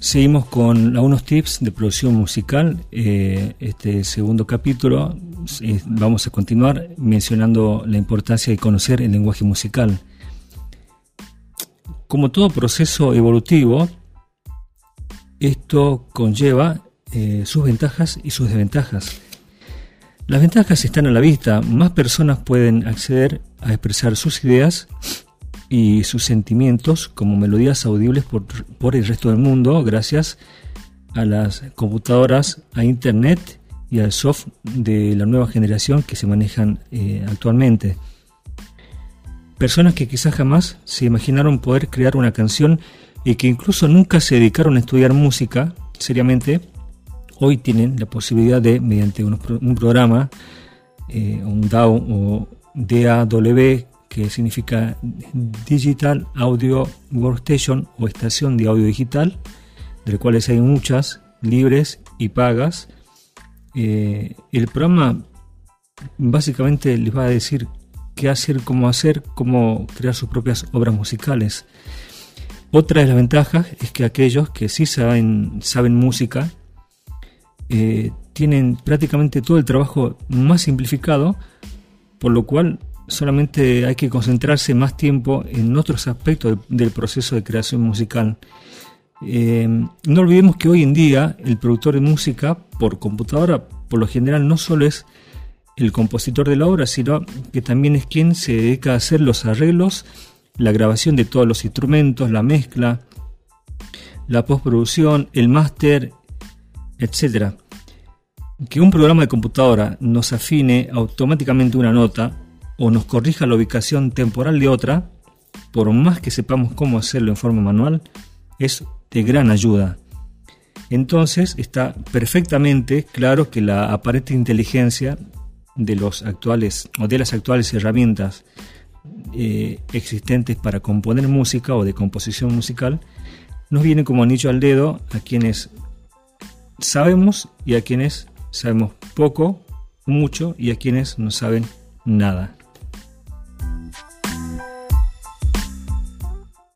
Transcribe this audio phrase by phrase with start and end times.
[0.00, 2.84] Seguimos con algunos tips de producción musical.
[2.92, 5.18] Eh, este segundo capítulo
[5.60, 9.98] eh, vamos a continuar mencionando la importancia de conocer el lenguaje musical.
[12.06, 13.88] Como todo proceso evolutivo,
[15.40, 19.20] esto conlleva eh, sus ventajas y sus desventajas.
[20.28, 24.86] Las ventajas están a la vista, más personas pueden acceder a expresar sus ideas
[25.68, 30.38] y sus sentimientos como melodías audibles por, el resto del mundo gracias
[31.14, 36.80] a las computadoras, a Internet y al software de la nueva generación que se manejan
[36.90, 37.96] eh, actualmente.
[39.58, 42.80] Personas que quizás jamás se imaginaron poder crear una canción
[43.24, 46.60] y que incluso nunca se dedicaron a estudiar música seriamente,
[47.40, 49.38] hoy tienen la posibilidad de, mediante un,
[49.74, 50.30] programa,
[51.08, 54.96] eh, un DAW o DAW, que significa
[55.66, 59.38] Digital Audio Workstation o estación de audio digital,
[60.04, 62.88] de las cuales hay muchas libres y pagas.
[63.74, 65.24] Eh, el programa
[66.16, 67.68] básicamente les va a decir
[68.14, 71.66] qué hacer, cómo hacer, cómo crear sus propias obras musicales.
[72.70, 76.50] Otra de las ventajas es que aquellos que sí saben, saben música
[77.68, 81.36] eh, tienen prácticamente todo el trabajo más simplificado,
[82.18, 87.42] por lo cual solamente hay que concentrarse más tiempo en otros aspectos del, proceso de
[87.42, 88.36] creación musical.
[89.26, 89.66] Eh,
[90.06, 94.46] no olvidemos que hoy en día el productor de música por computadora, por lo general,
[94.46, 95.06] no solo es
[95.76, 99.44] el compositor de la obra, sino que también es quien se dedica a hacer los
[99.44, 100.04] arreglos,
[100.56, 103.00] la grabación de todos los instrumentos, la mezcla,
[104.26, 106.12] la postproducción, el máster,
[106.98, 107.54] etc.
[108.68, 112.36] Que un programa de computadora nos afine automáticamente una nota
[112.78, 115.10] o nos corrija la ubicación temporal de otra,
[115.72, 118.02] por más que sepamos cómo hacerlo en forma manual,
[118.58, 119.98] es de gran ayuda.
[120.88, 125.18] Entonces está perfectamente claro que la aparente inteligencia
[125.74, 128.44] de los actuales o de las actuales herramientas
[129.34, 133.00] eh, existentes para componer música o de composición musical
[133.70, 135.70] nos viene como anillo al dedo a quienes
[136.78, 139.60] sabemos y a quienes sabemos poco,
[140.06, 141.64] mucho y a quienes no saben
[142.04, 142.57] nada.